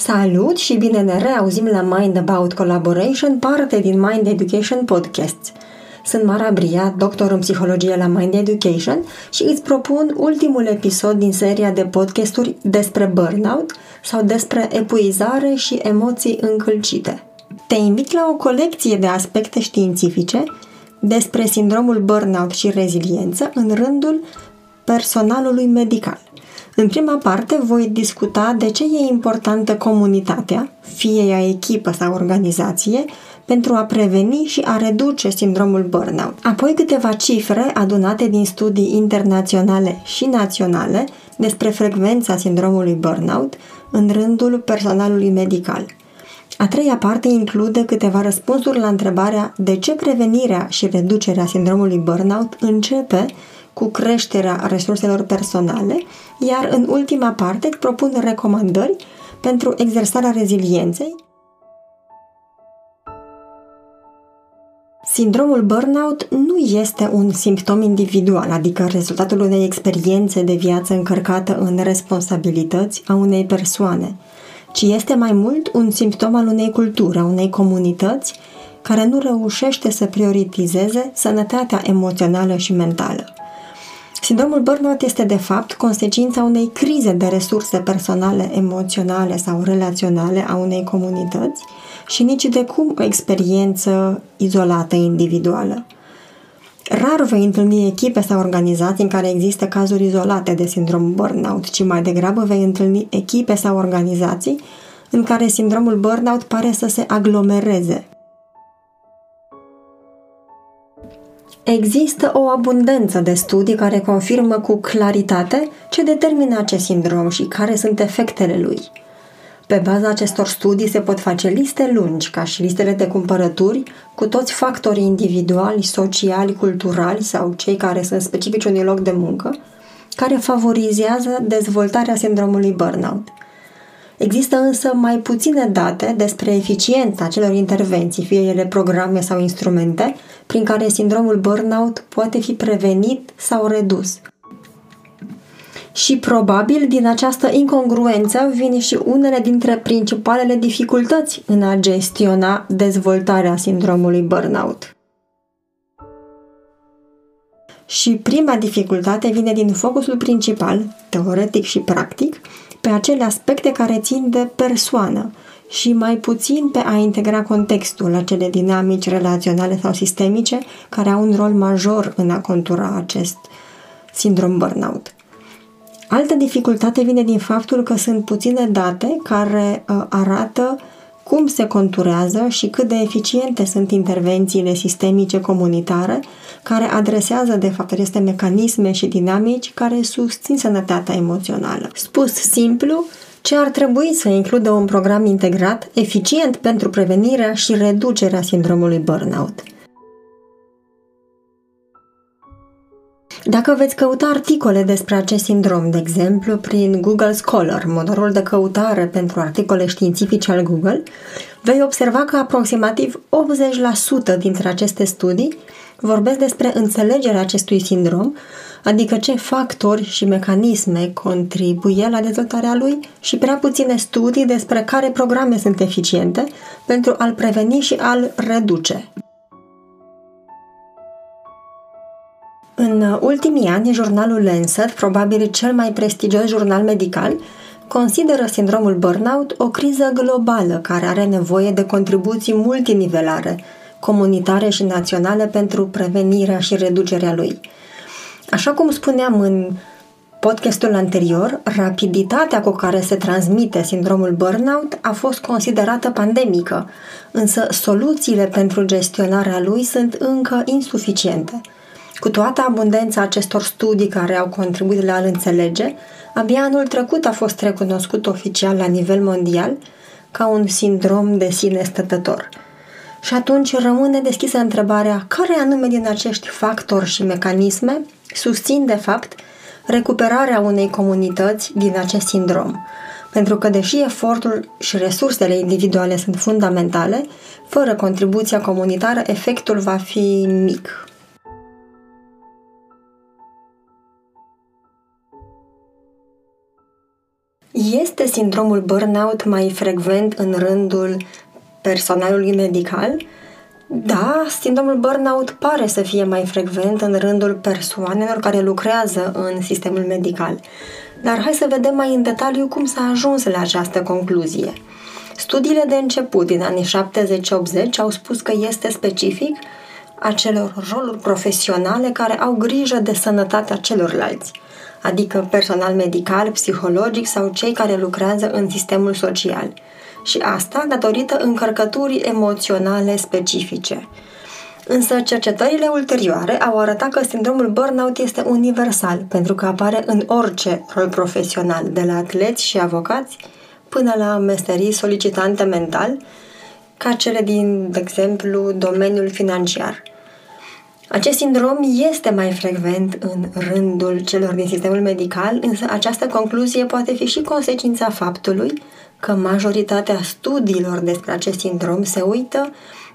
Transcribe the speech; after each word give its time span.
Salut 0.00 0.56
și 0.56 0.76
bine 0.76 1.00
ne 1.00 1.18
reauzim 1.18 1.66
la 1.66 1.80
Mind 1.80 2.16
About 2.16 2.52
Collaboration, 2.52 3.38
parte 3.38 3.78
din 3.78 4.00
Mind 4.00 4.26
Education 4.26 4.84
Podcasts. 4.84 5.52
Sunt 6.04 6.24
Mara 6.24 6.50
Bria, 6.50 6.94
doctor 6.98 7.30
în 7.30 7.38
psihologie 7.38 7.96
la 7.96 8.06
Mind 8.06 8.34
Education 8.34 9.04
și 9.32 9.42
îți 9.42 9.62
propun 9.62 10.14
ultimul 10.16 10.66
episod 10.66 11.18
din 11.18 11.32
seria 11.32 11.70
de 11.70 11.84
podcasturi 11.84 12.56
despre 12.62 13.04
burnout 13.04 13.72
sau 14.04 14.22
despre 14.22 14.68
epuizare 14.72 15.54
și 15.54 15.74
emoții 15.74 16.38
încălcite. 16.40 17.22
Te 17.66 17.74
invit 17.74 18.12
la 18.12 18.28
o 18.30 18.36
colecție 18.36 18.96
de 18.96 19.06
aspecte 19.06 19.60
științifice 19.60 20.44
despre 20.98 21.46
sindromul 21.46 21.98
burnout 21.98 22.50
și 22.50 22.70
reziliență 22.70 23.50
în 23.54 23.74
rândul 23.74 24.22
personalului 24.84 25.66
medical. 25.66 26.20
În 26.80 26.88
prima 26.88 27.16
parte 27.16 27.58
voi 27.62 27.88
discuta 27.92 28.54
de 28.58 28.70
ce 28.70 28.84
e 28.84 29.10
importantă 29.10 29.76
comunitatea, 29.76 30.70
fie 30.80 31.22
ea 31.22 31.48
echipă 31.48 31.90
sau 31.92 32.12
organizație, 32.12 33.04
pentru 33.44 33.74
a 33.74 33.82
preveni 33.82 34.44
și 34.44 34.60
a 34.64 34.76
reduce 34.76 35.30
sindromul 35.30 35.82
burnout. 35.82 36.38
Apoi 36.42 36.72
câteva 36.74 37.12
cifre 37.12 37.70
adunate 37.74 38.28
din 38.28 38.44
studii 38.44 38.94
internaționale 38.94 40.00
și 40.04 40.24
naționale 40.24 41.04
despre 41.36 41.68
frecvența 41.68 42.36
sindromului 42.36 42.94
burnout 42.94 43.54
în 43.90 44.10
rândul 44.12 44.58
personalului 44.58 45.30
medical. 45.30 45.86
A 46.58 46.68
treia 46.68 46.96
parte 46.96 47.28
include 47.28 47.84
câteva 47.84 48.22
răspunsuri 48.22 48.78
la 48.78 48.88
întrebarea 48.88 49.52
de 49.56 49.76
ce 49.76 49.92
prevenirea 49.92 50.66
și 50.68 50.86
reducerea 50.86 51.46
sindromului 51.46 51.98
burnout 51.98 52.56
începe 52.60 53.26
cu 53.78 53.86
creșterea 53.86 54.66
resurselor 54.68 55.22
personale, 55.22 56.02
iar 56.38 56.68
în 56.70 56.86
ultima 56.88 57.30
parte 57.30 57.68
propun 57.80 58.12
recomandări 58.20 58.96
pentru 59.40 59.74
exersarea 59.76 60.30
rezilienței. 60.30 61.14
Sindromul 65.04 65.62
burnout 65.62 66.28
nu 66.30 66.56
este 66.56 67.10
un 67.12 67.30
simptom 67.30 67.82
individual, 67.82 68.50
adică 68.50 68.86
rezultatul 68.90 69.40
unei 69.40 69.64
experiențe 69.64 70.42
de 70.42 70.54
viață 70.54 70.94
încărcată 70.94 71.58
în 71.58 71.80
responsabilități 71.82 73.02
a 73.06 73.14
unei 73.14 73.46
persoane, 73.46 74.14
ci 74.72 74.82
este 74.82 75.14
mai 75.14 75.32
mult 75.32 75.70
un 75.72 75.90
simptom 75.90 76.34
al 76.34 76.46
unei 76.46 76.70
culturi, 76.70 77.18
a 77.18 77.24
unei 77.24 77.50
comunități 77.50 78.34
care 78.82 79.06
nu 79.06 79.18
reușește 79.18 79.90
să 79.90 80.06
prioritizeze 80.06 81.10
sănătatea 81.14 81.80
emoțională 81.84 82.56
și 82.56 82.72
mentală. 82.72 83.32
Sindromul 84.28 84.60
burnout 84.60 85.02
este 85.02 85.24
de 85.24 85.36
fapt 85.36 85.72
consecința 85.72 86.42
unei 86.42 86.70
crize 86.72 87.12
de 87.12 87.26
resurse 87.26 87.78
personale, 87.78 88.50
emoționale 88.54 89.36
sau 89.36 89.62
relaționale 89.62 90.44
a 90.48 90.56
unei 90.56 90.84
comunități 90.84 91.62
și 92.08 92.22
nici 92.22 92.44
de 92.44 92.64
cum 92.64 92.94
o 92.98 93.02
experiență 93.02 94.22
izolată, 94.36 94.96
individuală. 94.96 95.84
Rar 96.88 97.26
vei 97.26 97.44
întâlni 97.44 97.86
echipe 97.86 98.20
sau 98.20 98.38
organizații 98.38 99.04
în 99.04 99.10
care 99.10 99.30
există 99.30 99.66
cazuri 99.66 100.04
izolate 100.04 100.52
de 100.52 100.66
sindrom 100.66 101.14
burnout, 101.14 101.70
ci 101.70 101.84
mai 101.84 102.02
degrabă 102.02 102.44
vei 102.44 102.62
întâlni 102.62 103.06
echipe 103.10 103.54
sau 103.54 103.76
organizații 103.76 104.60
în 105.10 105.22
care 105.22 105.46
sindromul 105.46 105.96
burnout 105.96 106.42
pare 106.42 106.72
să 106.72 106.86
se 106.86 107.04
aglomereze, 107.06 108.04
Există 111.76 112.30
o 112.34 112.40
abundență 112.40 113.20
de 113.20 113.34
studii 113.34 113.74
care 113.74 113.98
confirmă 113.98 114.54
cu 114.54 114.76
claritate 114.76 115.68
ce 115.90 116.02
determină 116.02 116.58
acest 116.58 116.84
sindrom 116.84 117.28
și 117.28 117.42
care 117.42 117.76
sunt 117.76 118.00
efectele 118.00 118.58
lui. 118.58 118.80
Pe 119.66 119.82
baza 119.84 120.08
acestor 120.08 120.46
studii 120.46 120.88
se 120.88 121.00
pot 121.00 121.20
face 121.20 121.48
liste 121.48 121.90
lungi, 121.94 122.30
ca 122.30 122.44
și 122.44 122.62
listele 122.62 122.92
de 122.92 123.06
cumpărături, 123.06 123.82
cu 124.14 124.26
toți 124.26 124.52
factorii 124.52 125.02
individuali, 125.02 125.82
sociali, 125.82 126.54
culturali 126.54 127.22
sau 127.22 127.52
cei 127.56 127.76
care 127.76 128.02
sunt 128.02 128.22
specifici 128.22 128.64
unui 128.64 128.82
loc 128.82 129.00
de 129.00 129.12
muncă, 129.16 129.56
care 130.16 130.34
favorizează 130.34 131.38
dezvoltarea 131.46 132.14
sindromului 132.14 132.72
burnout. 132.72 133.28
Există 134.18 134.56
însă 134.56 134.90
mai 134.94 135.16
puține 135.16 135.68
date 135.72 136.14
despre 136.16 136.54
eficiența 136.54 137.24
acelor 137.24 137.52
intervenții, 137.52 138.24
fie 138.24 138.40
ele 138.40 138.66
programe 138.66 139.20
sau 139.20 139.40
instrumente, 139.40 140.14
prin 140.48 140.64
care 140.64 140.88
sindromul 140.88 141.36
burnout 141.36 142.04
poate 142.08 142.40
fi 142.40 142.52
prevenit 142.52 143.30
sau 143.36 143.66
redus. 143.66 144.20
Și 145.92 146.18
probabil 146.18 146.86
din 146.88 147.06
această 147.06 147.50
incongruență 147.52 148.50
vin 148.54 148.80
și 148.80 148.98
unele 149.04 149.38
dintre 149.38 149.76
principalele 149.76 150.54
dificultăți 150.54 151.42
în 151.46 151.62
a 151.62 151.76
gestiona 151.76 152.66
dezvoltarea 152.68 153.56
sindromului 153.56 154.22
burnout. 154.22 154.96
Și 157.86 158.16
prima 158.16 158.56
dificultate 158.56 159.28
vine 159.28 159.52
din 159.52 159.72
focusul 159.72 160.16
principal, 160.16 160.96
teoretic 161.08 161.64
și 161.64 161.78
practic, 161.78 162.40
pe 162.80 162.88
acele 162.88 163.24
aspecte 163.24 163.72
care 163.72 163.98
țin 164.00 164.30
de 164.30 164.48
persoană 164.54 165.30
și 165.68 165.92
mai 165.92 166.16
puțin 166.16 166.68
pe 166.68 166.82
a 166.84 166.96
integra 166.96 167.42
contextul, 167.42 168.14
acele 168.14 168.50
dinamici 168.50 169.08
relaționale 169.08 169.78
sau 169.82 169.92
sistemice 169.92 170.58
care 170.88 171.10
au 171.10 171.22
un 171.22 171.34
rol 171.36 171.50
major 171.50 172.12
în 172.16 172.30
a 172.30 172.40
contura 172.40 172.94
acest 172.96 173.36
sindrom 174.14 174.58
burnout. 174.58 175.14
Altă 176.08 176.34
dificultate 176.34 177.02
vine 177.02 177.22
din 177.22 177.38
faptul 177.38 177.82
că 177.82 177.96
sunt 177.96 178.24
puține 178.24 178.66
date 178.66 179.16
care 179.22 179.84
uh, 179.88 180.04
arată 180.08 180.78
cum 181.22 181.46
se 181.46 181.66
conturează 181.66 182.46
și 182.48 182.68
cât 182.68 182.88
de 182.88 182.94
eficiente 182.94 183.64
sunt 183.64 183.90
intervențiile 183.90 184.74
sistemice 184.74 185.40
comunitare 185.40 186.20
care 186.62 186.84
adresează, 186.84 187.56
de 187.56 187.68
fapt, 187.68 187.92
aceste 187.92 188.18
mecanisme 188.18 188.92
și 188.92 189.06
dinamici 189.06 189.72
care 189.74 190.02
susțin 190.02 190.56
sănătatea 190.56 191.14
emoțională. 191.14 191.90
Spus 191.94 192.32
simplu, 192.32 193.04
ce 193.48 193.56
ar 193.56 193.68
trebui 193.68 194.14
să 194.14 194.28
includă 194.28 194.70
un 194.70 194.84
program 194.84 195.24
integrat, 195.24 195.88
eficient 195.94 196.56
pentru 196.56 196.90
prevenirea 196.90 197.54
și 197.54 197.74
reducerea 197.74 198.42
sindromului 198.42 198.98
burnout. 198.98 199.62
Dacă 203.44 203.74
veți 203.78 203.96
căuta 203.96 204.26
articole 204.26 204.82
despre 204.82 205.14
acest 205.14 205.44
sindrom, 205.44 205.90
de 205.90 205.98
exemplu, 205.98 206.56
prin 206.56 207.00
Google 207.00 207.32
Scholar, 207.32 207.84
motorul 207.84 208.30
de 208.30 208.42
căutare 208.42 209.06
pentru 209.06 209.40
articole 209.40 209.86
științifice 209.86 210.52
al 210.52 210.62
Google, 210.62 211.02
vei 211.62 211.82
observa 211.82 212.18
că 212.18 212.36
aproximativ 212.36 213.20
80% 214.34 214.38
dintre 214.38 214.68
aceste 214.68 215.04
studii 215.04 215.58
vorbesc 216.00 216.38
despre 216.38 216.70
înțelegerea 216.74 217.40
acestui 217.40 217.80
sindrom, 217.80 218.32
adică 218.84 219.16
ce 219.16 219.36
factori 219.36 220.04
și 220.04 220.24
mecanisme 220.24 221.10
contribuie 221.14 222.08
la 222.10 222.20
dezvoltarea 222.20 222.74
lui 222.74 222.98
și 223.20 223.36
prea 223.36 223.54
puține 223.54 223.96
studii 223.96 224.46
despre 224.46 224.82
care 224.82 225.10
programe 225.10 225.58
sunt 225.58 225.80
eficiente 225.80 226.44
pentru 226.86 227.14
a-l 227.18 227.32
preveni 227.32 227.80
și 227.80 227.94
a-l 227.94 228.32
reduce. 228.36 229.08
În 232.74 233.18
ultimii 233.20 233.68
ani, 233.68 233.92
jurnalul 233.92 234.44
Lancet, 234.44 234.90
probabil 234.90 235.46
cel 235.46 235.72
mai 235.72 235.92
prestigios 235.92 236.46
jurnal 236.46 236.82
medical, 236.82 237.36
consideră 237.88 238.46
sindromul 238.46 238.94
burnout 238.94 239.54
o 239.58 239.68
criză 239.68 240.10
globală 240.14 240.78
care 240.82 241.06
are 241.06 241.24
nevoie 241.24 241.70
de 241.70 241.84
contribuții 241.84 242.54
multinivelare, 242.54 243.64
comunitare 244.00 244.68
și 244.68 244.84
naționale 244.84 245.46
pentru 245.46 245.86
prevenirea 245.86 246.58
și 246.58 246.76
reducerea 246.76 247.34
lui. 247.34 247.60
Așa 248.50 248.70
cum 248.72 248.90
spuneam 248.90 249.40
în 249.40 249.70
podcastul 250.40 250.94
anterior, 250.94 251.60
rapiditatea 251.62 252.60
cu 252.60 252.70
care 252.70 253.00
se 253.00 253.14
transmite 253.14 253.82
sindromul 253.82 254.32
burnout 254.32 254.98
a 255.00 255.12
fost 255.12 255.40
considerată 255.40 256.10
pandemică, 256.10 256.88
însă 257.30 257.66
soluțiile 257.70 258.44
pentru 258.44 258.84
gestionarea 258.84 259.60
lui 259.60 259.82
sunt 259.82 260.14
încă 260.14 260.62
insuficiente– 260.64 261.60
cu 262.18 262.30
toată 262.30 262.64
abundența 262.68 263.20
acestor 263.20 263.62
studii 263.62 264.08
care 264.08 264.36
au 264.36 264.48
contribuit 264.48 265.04
la 265.04 265.14
a-l 265.14 265.24
înțelege, 265.24 265.94
abia 266.34 266.60
anul 266.62 266.86
trecut 266.86 267.24
a 267.24 267.32
fost 267.32 267.60
recunoscut 267.60 268.26
oficial 268.26 268.76
la 268.76 268.86
nivel 268.86 269.22
mondial 269.22 269.76
ca 270.30 270.46
un 270.46 270.66
sindrom 270.66 271.38
de 271.38 271.50
sine 271.50 271.82
stătător. 271.82 272.48
Și 273.20 273.34
atunci 273.34 273.76
rămâne 273.76 274.20
deschisă 274.20 274.58
întrebarea 274.58 275.24
care 275.28 275.54
anume 275.58 275.86
din 275.86 276.06
acești 276.08 276.48
factori 276.48 277.06
și 277.06 277.22
mecanisme 277.22 278.00
susțin 278.34 278.86
de 278.86 278.94
fapt 278.94 279.34
recuperarea 279.86 280.60
unei 280.60 280.90
comunități 280.90 281.72
din 281.74 281.94
acest 281.98 282.26
sindrom. 282.26 282.74
Pentru 283.32 283.56
că 283.56 283.68
deși 283.68 284.02
efortul 284.02 284.70
și 284.78 284.96
resursele 284.96 285.58
individuale 285.58 286.16
sunt 286.16 286.36
fundamentale, 286.36 287.26
fără 287.68 287.94
contribuția 287.94 288.60
comunitară 288.60 289.22
efectul 289.26 289.78
va 289.78 289.96
fi 289.96 290.46
mic, 290.48 291.07
Este 297.92 298.26
sindromul 298.26 298.80
burnout 298.80 299.44
mai 299.44 299.70
frecvent 299.70 300.32
în 300.32 300.54
rândul 300.58 301.16
personalului 301.80 302.54
medical? 302.54 303.26
Da, 303.86 304.44
sindromul 304.60 304.96
burnout 304.96 305.50
pare 305.50 305.86
să 305.86 306.02
fie 306.02 306.24
mai 306.24 306.46
frecvent 306.46 307.00
în 307.00 307.14
rândul 307.18 307.54
persoanelor 307.54 308.36
care 308.40 308.60
lucrează 308.60 309.32
în 309.34 309.62
sistemul 309.62 310.04
medical. 310.08 310.60
Dar 311.22 311.40
hai 311.40 311.52
să 311.52 311.66
vedem 311.68 311.94
mai 311.94 312.14
în 312.14 312.22
detaliu 312.22 312.68
cum 312.68 312.84
s-a 312.84 313.08
ajuns 313.10 313.44
la 313.44 313.60
această 313.60 314.02
concluzie. 314.02 314.72
Studiile 315.36 315.84
de 315.88 315.94
început 315.94 316.46
din 316.46 316.62
anii 316.62 316.90
70-80 317.86 317.98
au 317.98 318.10
spus 318.10 318.40
că 318.40 318.52
este 318.68 318.90
specific 318.90 319.56
acelor 320.14 320.88
roluri 320.92 321.18
profesionale 321.18 322.10
care 322.10 322.40
au 322.40 322.52
grijă 322.52 322.96
de 322.96 323.14
sănătatea 323.14 323.76
celorlalți, 323.76 324.52
adică 325.02 325.46
personal 325.50 325.94
medical, 325.94 326.50
psihologic 326.50 327.26
sau 327.26 327.48
cei 327.48 327.72
care 327.72 327.96
lucrează 327.96 328.50
în 328.50 328.70
sistemul 328.70 329.14
social. 329.14 329.72
Și 330.24 330.38
asta 330.38 330.84
datorită 330.88 331.36
încărcăturii 331.36 332.20
emoționale 332.20 333.16
specifice. 333.16 334.08
Însă 334.86 335.20
cercetările 335.20 335.86
ulterioare 335.86 336.58
au 336.62 336.78
arătat 336.78 337.08
că 337.08 337.24
sindromul 337.24 337.68
burnout 337.68 338.18
este 338.18 338.40
universal, 338.40 339.24
pentru 339.28 339.54
că 339.54 339.66
apare 339.66 340.02
în 340.06 340.22
orice 340.26 340.84
rol 340.94 341.08
profesional, 341.08 341.84
de 341.90 342.02
la 342.02 342.16
atleți 342.16 342.64
și 342.64 342.78
avocați 342.78 343.36
până 343.88 344.14
la 344.16 344.38
meserii 344.38 344.92
solicitante 344.92 345.64
mental, 345.64 346.16
ca 346.96 347.12
cele 347.12 347.40
din, 347.40 347.90
de 347.90 347.98
exemplu, 347.98 348.72
domeniul 348.72 349.30
financiar. 349.30 350.02
Acest 351.08 351.38
sindrom 351.38 351.76
este 352.10 352.30
mai 352.30 352.52
frecvent 352.52 353.18
în 353.20 353.44
rândul 353.72 354.18
celor 354.18 354.54
din 354.54 354.68
sistemul 354.68 355.00
medical, 355.00 355.58
însă 355.60 355.84
această 355.90 356.26
concluzie 356.26 356.84
poate 356.84 357.14
fi 357.14 357.24
și 357.24 357.42
consecința 357.42 358.10
faptului 358.10 358.82
că 359.20 359.32
majoritatea 359.32 360.18
studiilor 360.22 360.98
despre 360.98 361.32
acest 361.32 361.58
sindrom 361.58 362.02
se 362.02 362.20
uită 362.20 362.72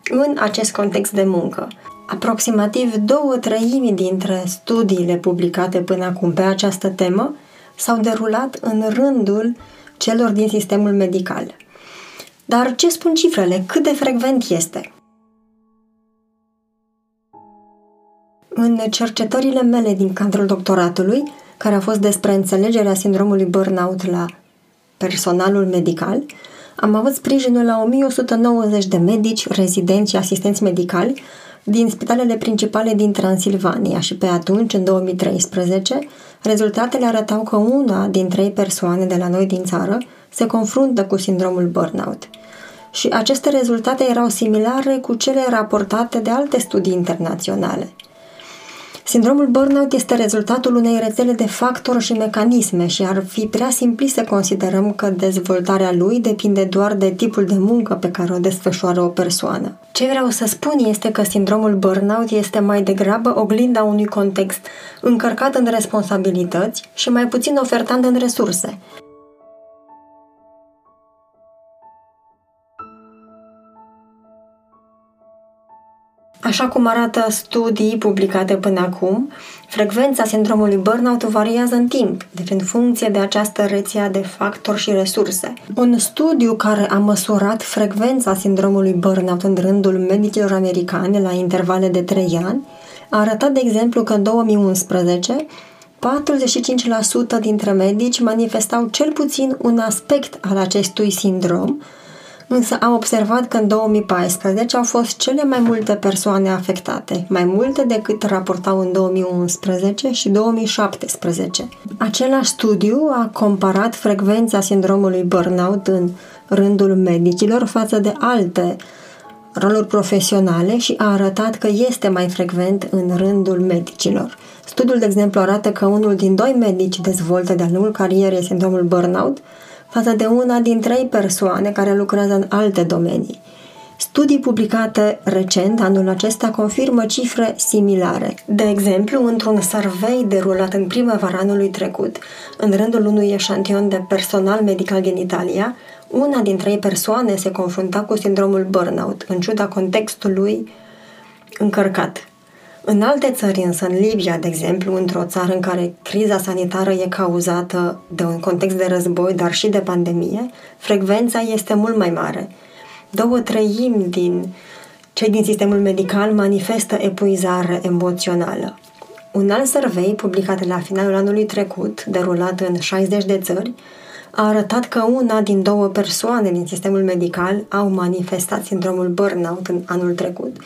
în 0.10 0.38
acest 0.40 0.72
context 0.72 1.12
de 1.12 1.24
muncă. 1.24 1.68
Aproximativ 2.08 2.96
două 2.96 3.38
treimi 3.38 3.92
dintre 3.96 4.44
studiile 4.46 5.16
publicate 5.16 5.82
până 5.82 6.06
acum 6.06 6.34
pe 6.34 6.42
această 6.42 6.88
temă 6.88 7.36
s-au 7.76 7.98
derulat 7.98 8.58
în 8.62 8.84
rândul 8.90 9.56
celor 9.98 10.30
din 10.30 10.48
sistemul 10.48 10.92
medical. 10.92 11.56
Dar 12.46 12.76
ce 12.76 12.90
spun 12.90 13.14
cifrele? 13.14 13.64
Cât 13.68 13.84
de 13.84 13.90
frecvent 13.90 14.50
este? 14.50 14.92
În 18.66 18.78
cercetările 18.90 19.62
mele 19.62 19.94
din 19.94 20.14
cadrul 20.14 20.46
doctoratului, 20.46 21.24
care 21.58 21.76
a 21.76 21.80
fost 21.80 22.00
despre 22.00 22.34
înțelegerea 22.34 22.94
sindromului 22.94 23.46
burnout 23.46 24.06
la 24.06 24.26
personalul 24.98 25.66
medical, 25.66 26.24
am 26.76 26.96
avut 26.96 27.14
sprijinul 27.14 27.66
la 27.66 27.82
1190 27.84 28.86
de 28.86 28.98
medici, 28.98 29.48
rezidenți 29.48 30.12
și 30.12 30.18
asistenți 30.18 30.64
medicali 30.64 31.22
din 31.64 31.90
spitalele 31.90 32.36
principale 32.36 32.94
din 32.94 33.12
Transilvania 33.12 34.00
și 34.00 34.16
pe 34.16 34.26
atunci, 34.26 34.74
în 34.74 34.84
2013, 34.84 36.00
rezultatele 36.44 37.06
arătau 37.06 37.44
că 37.44 37.56
una 37.56 38.08
din 38.08 38.28
trei 38.28 38.52
persoane 38.52 39.06
de 39.06 39.16
la 39.16 39.28
noi 39.28 39.46
din 39.46 39.64
țară 39.64 39.98
se 40.30 40.46
confruntă 40.46 41.06
cu 41.06 41.18
sindromul 41.18 41.68
burnout. 41.68 42.30
Și 42.92 43.08
aceste 43.08 43.50
rezultate 43.50 44.06
erau 44.10 44.30
similare 44.30 44.98
cu 45.02 45.14
cele 45.14 45.42
raportate 45.50 46.20
de 46.20 46.30
alte 46.30 46.60
studii 46.60 46.94
internaționale– 46.94 47.90
Sindromul 49.06 49.48
burnout 49.48 49.94
este 49.94 50.16
rezultatul 50.16 50.76
unei 50.76 51.00
rețele 51.04 51.32
de 51.32 51.46
factori 51.48 52.04
și 52.04 52.14
mecanisme 52.14 52.88
și 52.88 53.04
ar 53.04 53.24
fi 53.28 53.48
prea 53.48 53.70
simplist 53.70 54.14
să 54.14 54.24
considerăm 54.24 54.92
că 54.92 55.10
dezvoltarea 55.10 55.92
lui 55.92 56.20
depinde 56.20 56.64
doar 56.64 56.94
de 56.94 57.12
tipul 57.12 57.46
de 57.46 57.58
muncă 57.58 57.94
pe 57.94 58.12
care 58.12 58.34
o 58.34 58.38
desfășoară 58.38 59.02
o 59.02 59.08
persoană. 59.08 59.72
Ce 59.92 60.06
vreau 60.06 60.30
să 60.30 60.46
spun 60.46 60.86
este 60.86 61.12
că 61.12 61.24
sindromul 61.24 61.76
burnout 61.76 62.30
este 62.30 62.60
mai 62.60 62.82
degrabă 62.82 63.40
oglinda 63.40 63.84
unui 63.84 64.06
context 64.06 64.60
încărcat 65.02 65.56
în 65.56 65.68
responsabilități 65.72 66.90
și 66.94 67.10
mai 67.10 67.28
puțin 67.28 67.56
ofertant 67.62 68.06
în 68.06 68.20
resurse. 68.20 68.78
Așa 76.54 76.68
cum 76.68 76.88
arată 76.88 77.26
studii 77.30 77.98
publicate 77.98 78.56
până 78.56 78.80
acum, 78.80 79.32
frecvența 79.68 80.24
sindromului 80.24 80.78
burnout 80.78 81.24
variază 81.24 81.76
în 81.76 81.88
timp, 81.88 82.26
deci 82.32 82.50
în 82.50 82.60
funcție 82.60 83.08
de 83.08 83.20
această 83.20 83.62
rețea 83.66 84.10
de 84.10 84.20
factori 84.20 84.80
și 84.80 84.92
resurse. 84.92 85.54
Un 85.76 85.98
studiu 85.98 86.54
care 86.54 86.90
a 86.90 86.98
măsurat 86.98 87.62
frecvența 87.62 88.36
sindromului 88.36 88.94
burnout 88.94 89.44
în 89.44 89.58
rândul 89.62 89.98
medicilor 90.10 90.52
americani 90.52 91.22
la 91.22 91.32
intervale 91.32 91.88
de 91.88 92.02
3 92.02 92.42
ani 92.46 92.68
a 93.10 93.20
arătat, 93.20 93.52
de 93.52 93.62
exemplu, 93.64 94.04
că 94.04 94.14
în 94.14 94.24
2011 94.24 95.46
45% 97.38 97.40
dintre 97.40 97.72
medici 97.72 98.20
manifestau 98.20 98.88
cel 98.92 99.12
puțin 99.12 99.58
un 99.62 99.78
aspect 99.78 100.46
al 100.46 100.58
acestui 100.58 101.12
sindrom, 101.12 101.78
însă 102.54 102.78
am 102.82 102.94
observat 102.94 103.48
că 103.48 103.58
în 103.58 103.68
2014 103.68 104.78
au 104.78 104.84
fost 104.84 105.18
cele 105.18 105.44
mai 105.44 105.60
multe 105.60 105.94
persoane 105.94 106.50
afectate, 106.50 107.26
mai 107.30 107.44
multe 107.46 107.84
decât 107.88 108.24
raportau 108.24 108.80
în 108.80 108.92
2011 108.92 110.12
și 110.12 110.30
2017. 110.30 111.70
Același 111.98 112.50
studiu 112.50 113.10
a 113.12 113.30
comparat 113.34 113.96
frecvența 113.96 114.62
sindromului 114.62 115.24
burnout 115.24 115.88
în 115.88 116.10
rândul 116.48 116.96
medicilor 116.96 117.64
față 117.64 118.00
de 118.00 118.14
alte 118.20 118.76
roluri 119.54 119.88
profesionale 119.88 120.78
și 120.78 120.94
a 120.98 121.12
arătat 121.12 121.56
că 121.56 121.68
este 121.90 122.08
mai 122.08 122.30
frecvent 122.30 122.88
în 122.92 123.12
rândul 123.16 123.60
medicilor. 123.60 124.38
Studiul, 124.66 125.00
de 125.00 125.06
exemplu, 125.06 125.40
arată 125.40 125.72
că 125.72 125.86
unul 125.86 126.16
din 126.16 126.36
doi 126.36 126.56
medici 126.60 127.00
dezvoltă 127.00 127.54
de-a 127.54 127.68
lungul 127.72 127.92
carierei 127.92 128.44
sindromul 128.44 128.84
burnout, 128.84 129.38
față 129.94 130.12
de 130.12 130.26
una 130.26 130.60
din 130.60 130.82
trei 130.82 131.06
persoane 131.06 131.70
care 131.70 131.96
lucrează 131.96 132.34
în 132.34 132.46
alte 132.50 132.84
domenii. 132.84 133.42
Studii 133.98 134.40
publicate 134.40 135.20
recent 135.24 135.82
anul 135.82 136.10
acesta 136.10 136.50
confirmă 136.50 137.06
cifre 137.06 137.54
similare. 137.58 138.36
De 138.46 138.64
exemplu, 138.64 139.26
într-un 139.26 139.62
survey 139.62 140.26
derulat 140.28 140.74
în 140.74 140.88
primăvara 140.88 141.38
anului 141.38 141.70
trecut, 141.70 142.18
în 142.58 142.72
rândul 142.72 143.06
unui 143.06 143.32
eșantion 143.32 143.90
de 143.90 144.06
personal 144.08 144.62
medical 144.64 145.02
din 145.02 145.18
Italia, 145.18 145.76
una 146.08 146.40
din 146.40 146.58
trei 146.58 146.78
persoane 146.78 147.36
se 147.36 147.52
confrunta 147.52 148.00
cu 148.00 148.18
sindromul 148.18 148.68
burnout, 148.70 149.26
în 149.28 149.40
ciuda 149.40 149.68
contextului 149.68 150.72
încărcat. 151.60 152.28
În 152.86 153.02
alte 153.02 153.32
țări, 153.32 153.62
însă, 153.66 153.88
în 153.88 153.96
Libia, 154.00 154.38
de 154.38 154.48
exemplu, 154.48 154.96
într-o 154.96 155.26
țară 155.26 155.54
în 155.54 155.62
care 155.62 155.94
criza 156.02 156.38
sanitară 156.38 156.92
e 156.92 157.06
cauzată 157.10 158.00
de 158.08 158.24
un 158.24 158.40
context 158.40 158.78
de 158.78 158.86
război, 158.90 159.34
dar 159.34 159.54
și 159.54 159.70
de 159.70 159.80
pandemie, 159.80 160.50
frecvența 160.78 161.40
este 161.40 161.74
mult 161.74 161.98
mai 161.98 162.10
mare. 162.10 162.50
Două 163.10 163.40
treimi 163.40 164.06
din 164.10 164.54
cei 165.14 165.30
din 165.30 165.44
sistemul 165.44 165.78
medical 165.80 166.34
manifestă 166.34 166.96
epuizare 166.96 167.80
emoțională. 167.84 168.80
Un 169.32 169.50
alt 169.50 169.68
survey 169.68 170.14
publicat 170.18 170.66
la 170.66 170.80
finalul 170.80 171.16
anului 171.16 171.46
trecut, 171.46 172.06
derulat 172.06 172.60
în 172.60 172.80
60 172.80 173.26
de 173.26 173.38
țări, 173.38 173.74
a 174.32 174.48
arătat 174.48 174.86
că 174.86 175.04
una 175.14 175.42
din 175.42 175.62
două 175.62 175.88
persoane 175.88 176.52
din 176.52 176.66
sistemul 176.68 177.04
medical 177.04 177.64
au 177.70 177.90
manifestat 177.90 178.66
sindromul 178.66 179.08
burnout 179.08 179.68
în 179.68 179.82
anul 179.86 180.14
trecut, 180.14 180.58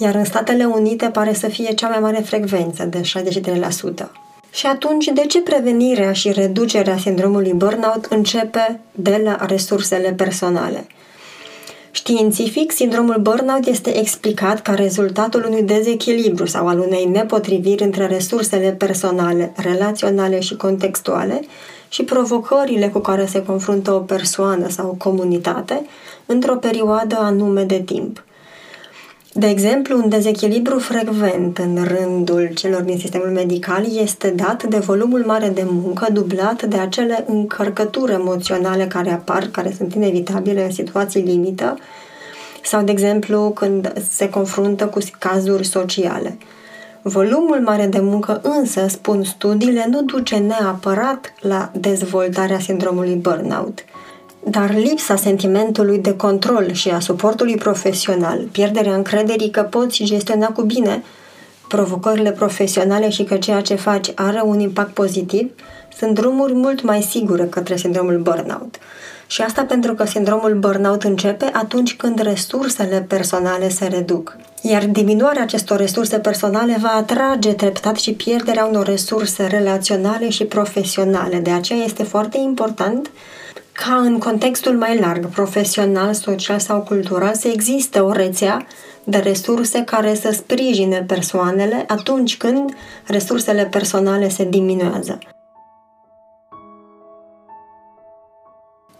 iar 0.00 0.14
în 0.14 0.24
Statele 0.24 0.64
Unite 0.64 1.06
pare 1.06 1.34
să 1.34 1.48
fie 1.48 1.74
cea 1.74 1.88
mai 1.88 1.98
mare 2.00 2.20
frecvență, 2.20 2.84
de 2.84 3.00
63%. 3.00 4.10
Și 4.50 4.66
atunci, 4.66 5.06
de 5.14 5.26
ce 5.26 5.40
prevenirea 5.40 6.12
și 6.12 6.32
reducerea 6.32 6.96
sindromului 6.96 7.52
burnout 7.52 8.04
începe 8.04 8.80
de 8.92 9.20
la 9.24 9.46
resursele 9.46 10.12
personale? 10.12 10.86
Științific, 11.90 12.72
sindromul 12.72 13.16
burnout 13.20 13.66
este 13.66 13.98
explicat 13.98 14.62
ca 14.62 14.74
rezultatul 14.74 15.44
unui 15.48 15.62
dezechilibru 15.62 16.46
sau 16.46 16.68
al 16.68 16.78
unei 16.78 17.04
nepotriviri 17.04 17.82
între 17.82 18.06
resursele 18.06 18.70
personale, 18.70 19.52
relaționale 19.56 20.40
și 20.40 20.56
contextuale 20.56 21.40
și 21.88 22.02
provocările 22.02 22.88
cu 22.88 22.98
care 22.98 23.26
se 23.26 23.42
confruntă 23.42 23.92
o 23.92 23.98
persoană 23.98 24.68
sau 24.68 24.88
o 24.88 24.94
comunitate 24.94 25.86
într-o 26.26 26.56
perioadă 26.56 27.16
anume 27.18 27.64
de 27.64 27.80
timp. 27.80 28.24
De 29.32 29.46
exemplu, 29.48 29.98
un 29.98 30.08
dezechilibru 30.08 30.78
frecvent 30.78 31.58
în 31.58 31.84
rândul 31.84 32.50
celor 32.54 32.82
din 32.82 32.98
sistemul 32.98 33.28
medical 33.28 33.86
este 34.00 34.30
dat 34.30 34.62
de 34.62 34.78
volumul 34.78 35.24
mare 35.26 35.48
de 35.48 35.66
muncă 35.66 36.12
dublat 36.12 36.62
de 36.62 36.76
acele 36.76 37.24
încărcături 37.28 38.12
emoționale 38.12 38.86
care 38.86 39.10
apar, 39.10 39.48
care 39.50 39.74
sunt 39.76 39.94
inevitabile 39.94 40.64
în 40.64 40.70
situații 40.70 41.22
limită 41.22 41.78
sau, 42.62 42.82
de 42.82 42.92
exemplu, 42.92 43.50
când 43.50 43.92
se 44.10 44.28
confruntă 44.28 44.86
cu 44.86 44.98
cazuri 45.18 45.66
sociale. 45.66 46.38
Volumul 47.02 47.60
mare 47.60 47.86
de 47.86 48.00
muncă 48.00 48.40
însă, 48.42 48.86
spun 48.88 49.22
studiile, 49.24 49.86
nu 49.90 50.02
duce 50.02 50.36
neapărat 50.36 51.34
la 51.40 51.70
dezvoltarea 51.80 52.58
sindromului 52.58 53.14
burnout. 53.14 53.84
Dar 54.44 54.74
lipsa 54.74 55.16
sentimentului 55.16 55.98
de 55.98 56.16
control 56.16 56.72
și 56.72 56.88
a 56.88 57.00
suportului 57.00 57.56
profesional, 57.56 58.38
pierderea 58.52 58.94
încrederii 58.94 59.50
că 59.50 59.62
poți 59.62 60.04
gestiona 60.04 60.46
cu 60.46 60.62
bine 60.62 61.02
provocările 61.68 62.32
profesionale 62.32 63.10
și 63.10 63.24
că 63.24 63.36
ceea 63.36 63.60
ce 63.60 63.74
faci 63.74 64.12
are 64.14 64.42
un 64.44 64.60
impact 64.60 64.94
pozitiv, 64.94 65.50
sunt 65.98 66.14
drumuri 66.14 66.54
mult 66.54 66.82
mai 66.82 67.02
sigure 67.02 67.44
către 67.44 67.76
sindromul 67.76 68.18
burnout. 68.18 68.78
Și 69.26 69.42
asta 69.42 69.64
pentru 69.64 69.94
că 69.94 70.04
sindromul 70.04 70.54
burnout 70.54 71.02
începe 71.02 71.50
atunci 71.52 71.96
când 71.96 72.20
resursele 72.20 73.04
personale 73.08 73.68
se 73.68 73.86
reduc. 73.86 74.36
Iar 74.62 74.84
diminuarea 74.84 75.42
acestor 75.42 75.78
resurse 75.78 76.18
personale 76.18 76.76
va 76.80 76.92
atrage 76.96 77.52
treptat 77.52 77.96
și 77.96 78.12
pierderea 78.12 78.64
unor 78.64 78.86
resurse 78.86 79.46
relaționale 79.46 80.28
și 80.28 80.44
profesionale. 80.44 81.36
De 81.36 81.50
aceea 81.50 81.84
este 81.84 82.02
foarte 82.02 82.38
important 82.38 83.10
ca 83.86 83.96
în 83.96 84.18
contextul 84.18 84.76
mai 84.76 84.98
larg, 84.98 85.26
profesional, 85.26 86.14
social 86.14 86.58
sau 86.58 86.80
cultural, 86.80 87.34
să 87.34 87.48
existe 87.48 87.98
o 87.98 88.12
rețea 88.12 88.66
de 89.04 89.18
resurse 89.18 89.82
care 89.84 90.14
să 90.14 90.30
sprijine 90.32 91.04
persoanele 91.06 91.84
atunci 91.88 92.36
când 92.36 92.74
resursele 93.06 93.64
personale 93.64 94.28
se 94.28 94.44
diminuează. 94.44 95.18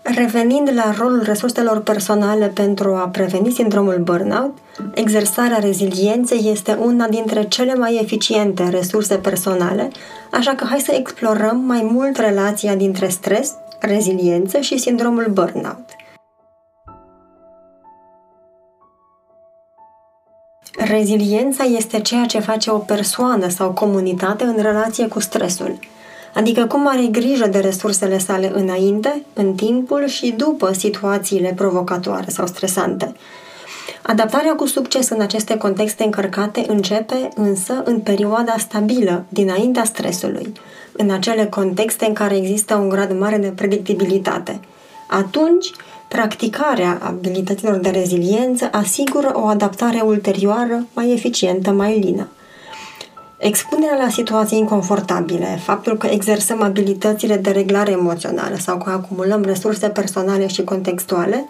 Revenind 0.02 0.70
la 0.75 0.94
rolul 0.99 1.22
resurselor 1.22 1.80
personale 1.80 2.46
pentru 2.46 2.94
a 2.94 3.08
preveni 3.08 3.50
sindromul 3.50 3.99
burnout, 3.99 4.56
exersarea 4.94 5.58
rezilienței 5.58 6.50
este 6.50 6.78
una 6.80 7.08
dintre 7.08 7.44
cele 7.44 7.75
mai 7.75 7.99
eficiente 8.02 8.68
resurse 8.68 9.14
personale, 9.14 9.88
așa 10.30 10.54
că 10.54 10.64
hai 10.64 10.80
să 10.80 10.92
explorăm 10.99 11.56
mai 11.56 11.88
mult 11.92 12.16
relația 12.16 12.75
dintre 12.75 13.08
stres, 13.08 13.54
reziliență 13.80 14.60
și 14.60 14.78
sindromul 14.78 15.26
burnout. 15.32 15.84
Reziliența 20.78 21.64
este 21.64 22.00
ceea 22.00 22.26
ce 22.26 22.38
face 22.38 22.70
o 22.70 22.78
persoană 22.78 23.49
sau 23.49 23.72
comunitate 23.72 24.44
în 24.44 24.62
relație 24.62 25.08
cu 25.08 25.20
stresul– 25.20 25.78
Adică 26.34 26.66
cum 26.66 26.88
are 26.88 27.06
grijă 27.06 27.46
de 27.46 27.58
resursele 27.58 28.18
sale 28.18 28.50
înainte, 28.54 29.22
în 29.32 29.54
timpul 29.54 30.06
și 30.06 30.34
după 30.37 30.72
situațiile 30.72 31.52
provocatoare 31.56 32.30
sau 32.30 32.46
stresante. 32.46 33.14
Adaptarea 34.02 34.54
cu 34.54 34.66
succes 34.66 35.09
în 35.09 35.20
aceste 35.20 35.56
contexte 35.56 36.04
încărcate 36.04 36.64
începe 36.68 37.28
însă 37.35 37.82
în 37.85 38.00
perioada 38.00 38.54
stabilă, 38.59 39.25
dinaintea 39.28 39.85
stresului, 39.85 40.52
în 40.92 41.11
acele 41.11 41.47
contexte 41.47 42.06
în 42.06 42.12
care 42.12 42.37
există 42.37 42.75
un 42.75 42.88
grad 42.88 43.18
mare 43.18 43.37
de 43.37 43.49
predictibilitate. 43.49 44.61
Atunci, 45.09 45.70
practicarea 46.09 46.99
abilităților 47.02 47.76
de 47.76 47.90
reziliență 47.90 48.68
asigură 48.73 49.30
o 49.35 49.47
adaptare 49.47 50.00
ulterioară 50.00 50.87
mai 50.94 51.12
eficientă, 51.12 51.70
mai 51.70 51.99
lină. 51.99 52.28
Expunerea 53.38 53.97
la 53.97 54.09
situații 54.09 54.59
inconfortabile, 54.59 55.61
faptul 55.62 55.97
că 55.97 56.06
exersăm 56.06 56.62
abilitățile 56.62 57.37
de 57.37 57.50
reglare 57.50 57.90
emoțională 57.90 58.56
sau 58.59 58.78
că 58.78 58.90
acumulăm 58.90 59.42
resurse 59.42 59.88
personale 59.88 60.47
și 60.47 60.64
contextuale, 60.64 61.47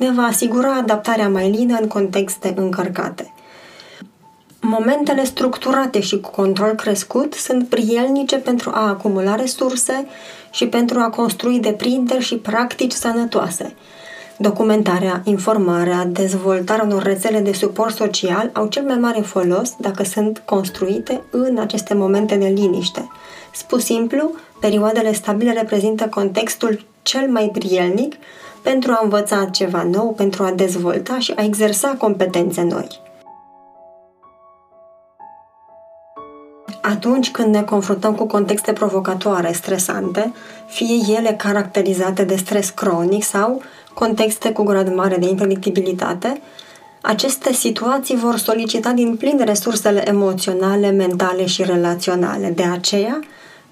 ne 0.00 0.10
va 0.10 0.22
asigura 0.22 0.74
adaptarea 0.74 1.28
mai 1.28 1.50
lină 1.50 1.78
în 1.80 1.86
contexte 1.86 2.52
încărcate. 2.56 3.32
Momentele 4.60 5.24
structurate 5.24 6.00
și 6.00 6.20
cu 6.20 6.30
control 6.30 6.74
crescut 6.74 7.34
sunt 7.34 7.68
prielnice 7.68 8.36
pentru 8.36 8.70
a 8.74 8.88
acumula 8.88 9.34
resurse 9.34 10.06
și 10.50 10.66
pentru 10.66 10.98
a 10.98 11.10
construi 11.10 11.58
deprinderi 11.58 12.24
și 12.24 12.36
practici 12.36 12.92
sănătoase– 12.92 13.74
Documentarea, 14.42 15.22
informarea, 15.24 16.04
dezvoltarea 16.04 16.84
unor 16.84 17.02
rețele 17.02 17.40
de 17.40 17.52
suport 17.52 17.94
social 17.94 18.50
au 18.52 18.66
cel 18.66 18.82
mai 18.82 18.96
mare 18.96 19.20
folos 19.20 19.74
dacă 19.78 20.04
sunt 20.04 20.42
construite 20.44 21.22
în 21.30 21.58
aceste 21.58 21.94
momente 21.94 22.34
de 22.36 22.46
liniște. 22.46 23.08
Spus 23.52 23.84
simplu, 23.84 24.30
perioadele 24.60 25.12
stabile 25.12 25.52
reprezintă 25.52 26.06
contextul 26.06 26.84
cel 27.02 27.28
mai 27.28 27.50
prielnic 27.52 28.14
pentru 28.62 28.92
a 28.92 29.00
învăța 29.02 29.44
ceva 29.44 29.82
nou, 29.82 30.12
pentru 30.12 30.42
a 30.42 30.50
dezvolta 30.50 31.18
și 31.18 31.32
a 31.36 31.44
exersa 31.44 31.94
competențe 31.98 32.62
noi. 32.62 33.00
Atunci 36.82 37.30
când 37.30 37.54
ne 37.54 37.62
confruntăm 37.62 38.14
cu 38.14 38.26
contexte 38.26 38.72
provocatoare, 38.72 39.52
stresante, 39.52 40.32
fie 40.66 41.16
ele 41.16 41.32
caracterizate 41.38 42.24
de 42.24 42.36
stres 42.36 42.70
cronic 42.70 43.22
sau 43.24 43.62
contexte 43.94 44.52
cu 44.52 44.62
grad 44.62 44.94
mare 44.94 45.16
de 45.16 45.28
impredictibilitate, 45.28 46.40
aceste 47.02 47.52
situații 47.52 48.16
vor 48.16 48.36
solicita 48.36 48.90
din 48.92 49.16
plin 49.16 49.40
resursele 49.44 50.08
emoționale, 50.08 50.90
mentale 50.90 51.46
și 51.46 51.62
relaționale. 51.62 52.50
De 52.50 52.62
aceea, 52.62 53.20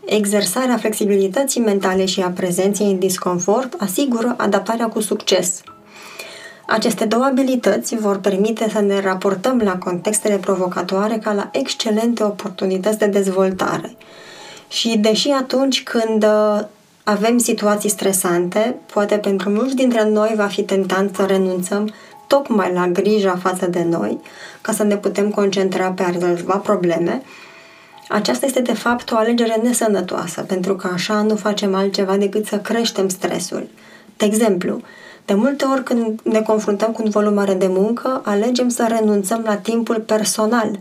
exersarea 0.09 0.77
flexibilității 0.77 1.61
mentale 1.61 2.05
și 2.05 2.21
a 2.21 2.29
prezenței 2.29 2.87
în 2.87 2.99
disconfort 2.99 3.75
asigură 3.79 4.35
adaptarea 4.39 4.89
cu 4.89 5.01
succes. 5.01 5.63
Aceste 6.67 7.05
două 7.05 7.25
abilități 7.25 7.97
vor 7.97 8.19
permite 8.19 8.69
să 8.73 8.81
ne 8.81 9.01
raportăm 9.01 9.61
la 9.65 9.79
contextele 9.79 10.37
provocatoare 10.37 11.19
ca 11.23 11.33
la 11.33 11.49
excelente 11.53 12.23
oportunități 12.23 12.99
de 12.99 13.07
dezvoltare. 13.07 13.97
Și 14.69 14.99
deși 14.99 15.29
atunci 15.29 15.83
când 15.83 16.27
avem 17.03 17.39
situații 17.39 17.89
stresante, 17.89 18.77
poate 18.93 19.17
pentru 19.17 19.51
mulți 19.51 19.75
dintre 19.75 20.09
noi 20.09 20.33
va 20.37 20.47
fi 20.47 20.63
tentant 20.63 21.15
să 21.15 21.25
renunțăm 21.25 21.93
tocmai 22.27 22.73
la 22.73 22.89
grija 22.89 23.37
față 23.37 23.67
de 23.67 23.87
noi, 23.91 24.21
ca 24.61 24.73
să 24.73 24.83
ne 24.83 24.97
putem 24.97 25.31
concentra 25.31 25.91
pe 25.91 26.03
a 26.03 26.11
rezolva 26.11 26.57
probleme, 26.57 27.23
aceasta 28.09 28.47
este 28.47 28.61
de 28.61 28.75
fapt 28.75 29.11
o 29.11 29.17
alegere 29.17 29.61
nesănătoasă, 29.63 30.43
pentru 30.43 30.77
că 30.77 30.91
așa 30.93 31.23
nu 31.23 31.37
facem 31.37 31.75
altceva 31.75 32.17
decât 32.17 32.47
să 32.47 32.59
creștem 32.59 33.09
stresul. 33.09 33.69
De 34.17 34.25
exemplu, 34.25 34.81
de 35.25 35.35
multe 35.35 35.65
ori 35.65 35.83
când 35.83 36.21
ne 36.23 36.41
confruntăm 36.41 36.93
cu 36.93 37.03
un 37.05 37.11
volum 37.11 37.35
mare 37.35 37.55
de 37.55 37.67
muncă, 37.67 38.23
alegem 38.25 38.69
să 38.69 38.87
renunțăm 38.89 39.43
la 39.45 39.57
timpul 39.57 40.01
personal 40.01 40.79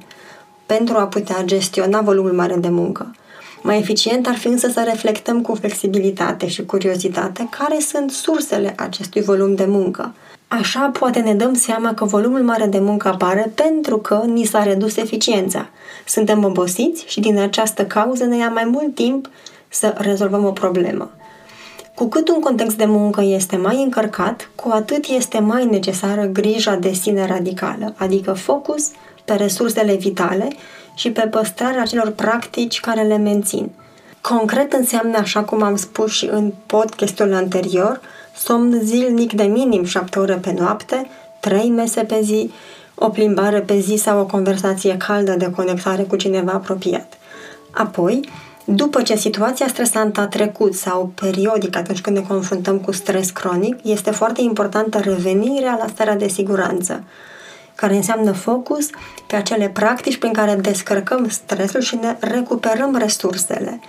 pentru 0.66 0.98
a 0.98 1.08
putea 1.08 1.44
gestiona 1.44 2.02
volumul 2.02 2.34
mare 2.34 2.56
de 2.56 2.70
muncă. 2.70 3.16
Mai 3.62 3.78
eficient 3.78 4.28
ar 4.28 4.36
fi 4.36 4.48
însă 4.48 4.68
să 4.68 4.84
reflectăm 4.86 5.42
cu 5.42 5.56
flexibilitate 5.56 6.48
și 6.48 6.66
curiozitate 6.66 7.48
care 7.60 7.80
sunt 7.80 8.12
sursele 8.12 8.74
acestui 8.78 9.22
volum 9.22 9.56
de 9.56 9.66
muncă. 9.66 10.14
Așa 10.48 10.90
poate 11.00 11.20
ne 11.20 11.34
dăm 11.34 11.54
seama 11.54 11.94
că 11.94 12.06
volumul 12.06 12.44
mare 12.44 12.66
de 12.66 12.80
muncă 12.80 13.08
apare 13.08 13.52
pentru 13.56 13.98
că 13.98 14.24
ni 14.26 14.44
s-a 14.44 14.64
redus 14.64 14.98
eficiența. 14.98 15.70
Suntem 16.06 16.44
obosiți 16.44 17.04
și 17.08 17.20
din 17.20 17.40
această 17.40 17.86
cauză 17.86 18.24
ne 18.24 18.38
ia 18.38 18.50
mai 18.50 18.66
mult 18.66 18.96
timp 18.96 19.30
să 19.68 19.94
rezolvăm 19.98 20.46
o 20.46 20.52
problemă. 20.52 21.12
Cu 21.96 22.08
cât 22.08 22.30
un 22.30 22.40
context 22.40 22.78
de 22.78 22.86
muncă 22.86 23.22
este 23.22 23.56
mai 23.56 23.84
încărcat, 23.84 24.50
cu 24.56 24.70
atât 24.70 25.06
este 25.06 25.40
mai 25.40 25.66
necesară 25.66 26.26
grija 26.26 26.76
de 26.76 26.92
sine 26.92 27.26
radicală, 27.26 27.94
adică 27.98 28.34
focus 28.34 28.92
pe 29.26 29.34
resursele 29.34 29.96
vitale 29.96 30.48
și 30.96 31.12
pe 31.12 31.22
păstrarea 31.22 31.82
acelor 31.82 32.10
practici 32.12 32.80
care 32.80 33.02
le 33.02 33.18
mențin. 33.18 33.72
Concret 34.22 34.74
înseamnă, 34.74 35.18
așa 35.18 35.44
cum 35.44 35.64
am 35.64 35.76
spus 35.76 36.12
și 36.12 36.26
în 36.32 36.54
podcastul 36.66 37.34
anterior, 37.34 38.02
somn 38.38 38.80
zilnic 38.84 39.34
de 39.34 39.44
minim 39.44 39.84
7 39.84 40.20
ore 40.20 40.36
pe 40.36 40.54
noapte, 40.58 41.10
3 41.40 41.70
mese 41.70 42.04
pe 42.04 42.20
zi, 42.22 42.52
o 42.96 43.10
plimbare 43.10 43.60
pe 43.60 43.80
zi 43.80 43.96
sau 43.96 44.20
o 44.20 44.26
conversație 44.26 44.98
caldă 44.98 45.32
de 45.32 45.52
conectare 45.56 46.04
cu 46.04 46.16
cineva 46.16 46.52
apropiat. 46.52 47.14
Apoi, 47.72 48.30
după 48.66 49.02
ce 49.02 49.16
situația 49.16 49.68
stresantă 49.68 50.20
a 50.20 50.28
trecut 50.28 50.74
sau 50.74 51.12
periodic 51.22 51.76
atunci 51.76 52.02
când 52.02 52.18
ne 52.18 52.24
confruntăm 52.28 52.80
cu 52.80 52.92
stres 52.92 53.30
cronic, 53.30 53.80
este 53.84 54.12
foarte 54.12 54.42
importantă 54.42 55.00
revenirea 55.00 55.78
la 55.80 55.88
starea 55.88 56.16
de 56.16 56.28
siguranță, 56.28 57.04
care 57.76 57.96
înseamnă 57.96 58.32
focus 58.32 58.90
pe 59.28 59.36
acele 59.36 59.70
practici 59.70 60.18
prin 60.18 60.34
care 60.34 60.56
descărcăm 60.56 61.30
stresul 61.30 61.82
și 61.82 61.96
ne 61.96 62.16
recuperăm 62.20 62.96
resursele. 62.96 63.80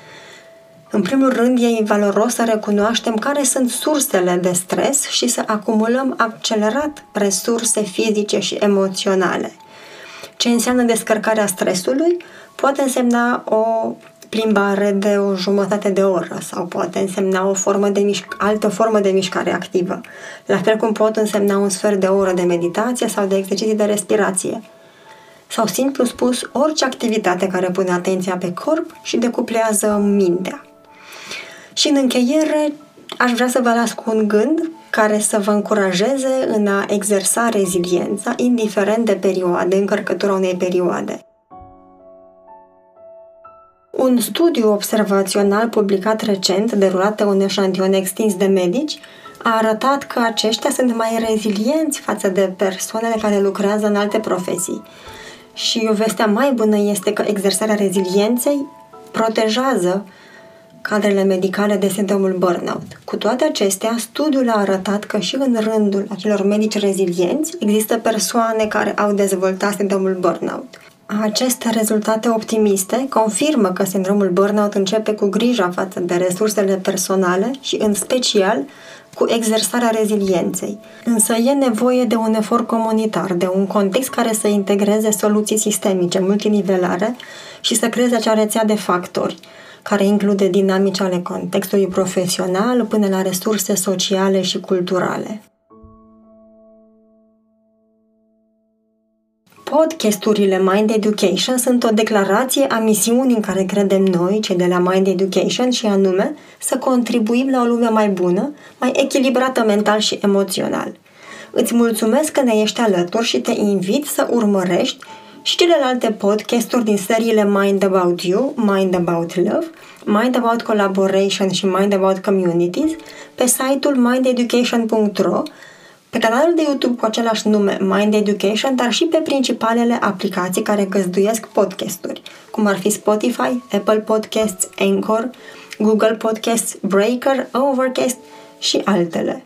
În 0.91 1.03
primul 1.03 1.33
rând, 1.33 1.59
e 1.59 1.83
valoros 1.85 2.35
să 2.35 2.45
recunoaștem 2.45 3.15
care 3.15 3.43
sunt 3.43 3.71
sursele 3.71 4.39
de 4.43 4.53
stres 4.53 5.09
și 5.09 5.29
să 5.29 5.43
acumulăm 5.47 6.15
accelerat 6.17 7.05
resurse 7.13 7.83
fizice 7.83 8.39
și 8.39 8.55
emoționale. 8.55 9.53
Ce 10.37 10.49
înseamnă 10.49 10.83
descărcarea 10.83 11.47
stresului? 11.47 12.17
Poate 12.55 12.83
însemna 12.83 13.45
o 13.45 13.93
plimbare 14.29 14.91
de 14.91 15.17
o 15.17 15.35
jumătate 15.35 15.89
de 15.89 16.03
oră 16.03 16.39
sau 16.43 16.67
poate 16.67 16.99
însemna 16.99 17.49
o 17.49 17.55
formă 17.55 17.89
de 17.89 18.01
mișc- 18.01 18.37
altă 18.39 18.69
formă 18.69 19.01
de 19.01 19.11
mișcare 19.11 19.53
activă, 19.53 20.01
la 20.47 20.57
fel 20.57 20.77
cum 20.77 20.93
pot 20.93 21.17
însemna 21.17 21.59
un 21.59 21.69
sfert 21.69 22.01
de 22.01 22.07
oră 22.07 22.33
de 22.33 22.43
meditație 22.43 23.09
sau 23.09 23.27
de 23.27 23.37
exerciții 23.37 23.75
de 23.75 23.85
respirație. 23.85 24.63
sau 25.51 25.67
simplu 25.67 26.05
spus 26.05 26.41
orice 26.53 26.85
activitate 26.85 27.47
care 27.47 27.71
pune 27.71 27.91
atenția 27.91 28.37
pe 28.37 28.53
corp 28.53 28.91
și 29.03 29.17
decuplează 29.17 30.01
mintea. 30.03 30.68
Și 31.79 31.89
în 31.89 31.97
încheiere, 31.97 32.73
aș 33.19 33.33
vrea 33.33 33.49
să 33.49 33.61
vă 33.63 33.73
las 33.75 33.93
cu 33.93 34.11
un 34.15 34.29
gând 34.29 34.71
care 34.91 35.19
să 35.19 35.39
vă 35.39 35.51
încurajeze 35.51 36.49
în 36.49 36.67
a 36.67 36.85
exersa 36.89 37.49
reziliența, 37.49 38.33
indiferent 38.37 39.05
de 39.05 39.15
perioade, 39.15 39.77
încărcătura 39.77 40.33
unei 40.33 40.55
perioade. 40.57 41.21
Un 43.91 44.21
studiu 44.21 44.73
observațional 44.73 45.69
publicat 45.69 46.21
recent, 46.21 46.73
derulat 46.73 47.15
pe 47.15 47.25
un 47.25 47.41
eșantion 47.41 47.93
extins 47.93 48.35
de 48.35 48.47
medici, 48.47 48.99
a 49.43 49.57
arătat 49.57 50.03
că 50.03 50.21
aceștia 50.25 50.71
sunt 50.71 50.97
mai 50.97 51.25
rezilienți 51.29 52.01
față 52.01 52.29
de 52.29 52.55
persoanele 52.57 53.15
care 53.21 53.41
lucrează 53.41 53.87
în 53.87 53.97
alte 53.97 54.19
profesii. 54.19 54.83
Și 55.53 55.91
vestea 55.93 56.27
mai 56.27 56.53
bună 56.53 56.77
este 56.79 57.13
că 57.13 57.25
exersarea 57.27 57.75
rezilienței 57.75 58.67
protejează 59.11 60.05
cadrele 60.89 61.23
medicale 61.23 61.77
de 61.77 61.89
sindromul 61.89 62.37
burnout. 62.39 63.01
Cu 63.05 63.17
toate 63.17 63.45
acestea, 63.45 63.95
studiul 63.99 64.49
a 64.49 64.61
arătat 64.61 65.05
că 65.05 65.19
și 65.19 65.37
în 65.39 65.57
rândul 65.61 66.07
acelor 66.11 66.45
medici 66.45 66.79
rezilienți 66.79 67.57
există 67.59 67.97
persoane 67.97 68.67
care 68.67 68.93
au 68.95 69.13
dezvoltat 69.13 69.75
sindromul 69.75 70.17
burnout. 70.21 70.81
Aceste 71.23 71.71
rezultate 71.71 72.29
optimiste 72.29 73.07
confirmă 73.09 73.69
că 73.69 73.85
sindromul 73.85 74.29
burnout 74.29 74.75
începe 74.75 75.13
cu 75.13 75.27
grija 75.27 75.71
față 75.71 76.01
de 76.01 76.15
resursele 76.15 76.75
personale 76.75 77.51
și, 77.61 77.77
în 77.81 77.95
special, 77.95 78.65
cu 79.15 79.25
exersarea 79.29 79.93
rezilienței. 80.01 80.79
Însă 81.05 81.33
e 81.33 81.53
nevoie 81.53 82.05
de 82.05 82.15
un 82.15 82.35
efort 82.35 82.67
comunitar, 82.67 83.33
de 83.33 83.51
un 83.55 83.67
context 83.67 84.11
care 84.11 84.33
să 84.33 84.47
integreze 84.47 85.11
soluții 85.11 85.59
sistemice, 85.59 86.19
multinivelare 86.19 87.17
și 87.61 87.75
să 87.75 87.89
creeze 87.89 88.15
acea 88.15 88.35
rețea 88.35 88.65
de 88.65 88.75
factori, 88.75 89.37
care 89.89 90.05
include 90.05 90.49
dinamici 90.49 91.01
ale 91.01 91.19
contextului 91.19 91.87
profesional 91.87 92.85
până 92.85 93.09
la 93.09 93.23
resurse 93.23 93.75
sociale 93.75 94.43
și 94.43 94.61
culturale. 94.61 95.43
Podcasturile 99.65 100.59
Mind 100.59 100.91
Education 100.91 101.57
sunt 101.57 101.85
o 101.85 101.89
declarație 101.93 102.65
a 102.67 102.79
misiunii 102.79 103.35
în 103.35 103.41
care 103.41 103.65
credem 103.65 104.03
noi, 104.03 104.41
cei 104.41 104.57
de 104.57 104.67
la 104.67 104.79
Mind 104.79 105.07
Education, 105.07 105.71
și 105.71 105.87
anume 105.87 106.35
să 106.59 106.79
contribuim 106.79 107.49
la 107.51 107.61
o 107.61 107.65
lume 107.65 107.89
mai 107.89 108.09
bună, 108.09 108.55
mai 108.81 108.93
echilibrată 108.95 109.65
mental 109.65 109.99
și 109.99 110.19
emoțional. 110.23 110.93
Îți 111.51 111.75
mulțumesc 111.75 112.33
că 112.33 112.43
ne 112.43 112.53
ești 112.55 112.81
alături 112.81 113.27
și 113.27 113.41
te 113.41 113.53
invit 113.53 114.07
să 114.07 114.29
urmărești 114.31 115.05
și 115.43 115.57
celelalte 115.57 116.11
podcasturi 116.11 116.85
din 116.85 116.97
seriile 116.97 117.45
Mind 117.45 117.85
About 117.85 118.23
You, 118.23 118.55
Mind 118.57 118.95
About 118.95 119.37
Love, 119.37 119.71
Mind 120.05 120.37
About 120.37 120.63
Collaboration 120.63 121.51
și 121.51 121.67
Mind 121.67 121.93
About 121.93 122.19
Communities 122.19 122.91
pe 123.35 123.47
site-ul 123.47 123.97
mindeducation.ro 123.97 125.43
pe 126.11 126.19
canalul 126.19 126.55
de 126.55 126.63
YouTube 126.63 127.01
cu 127.01 127.05
același 127.05 127.49
nume 127.49 127.79
Mind 127.81 128.15
Education, 128.15 128.77
dar 128.77 128.93
și 128.93 129.05
pe 129.05 129.17
principalele 129.17 129.99
aplicații 130.01 130.63
care 130.63 130.85
găzduiesc 130.85 131.47
podcasturi, 131.47 132.23
cum 132.51 132.67
ar 132.67 132.79
fi 132.79 132.91
Spotify, 132.91 133.63
Apple 133.73 133.99
Podcasts, 133.99 134.69
Anchor, 134.79 135.31
Google 135.79 136.15
Podcasts, 136.15 136.77
Breaker, 136.81 137.49
Overcast 137.53 138.17
și 138.59 138.81
altele. 138.85 139.45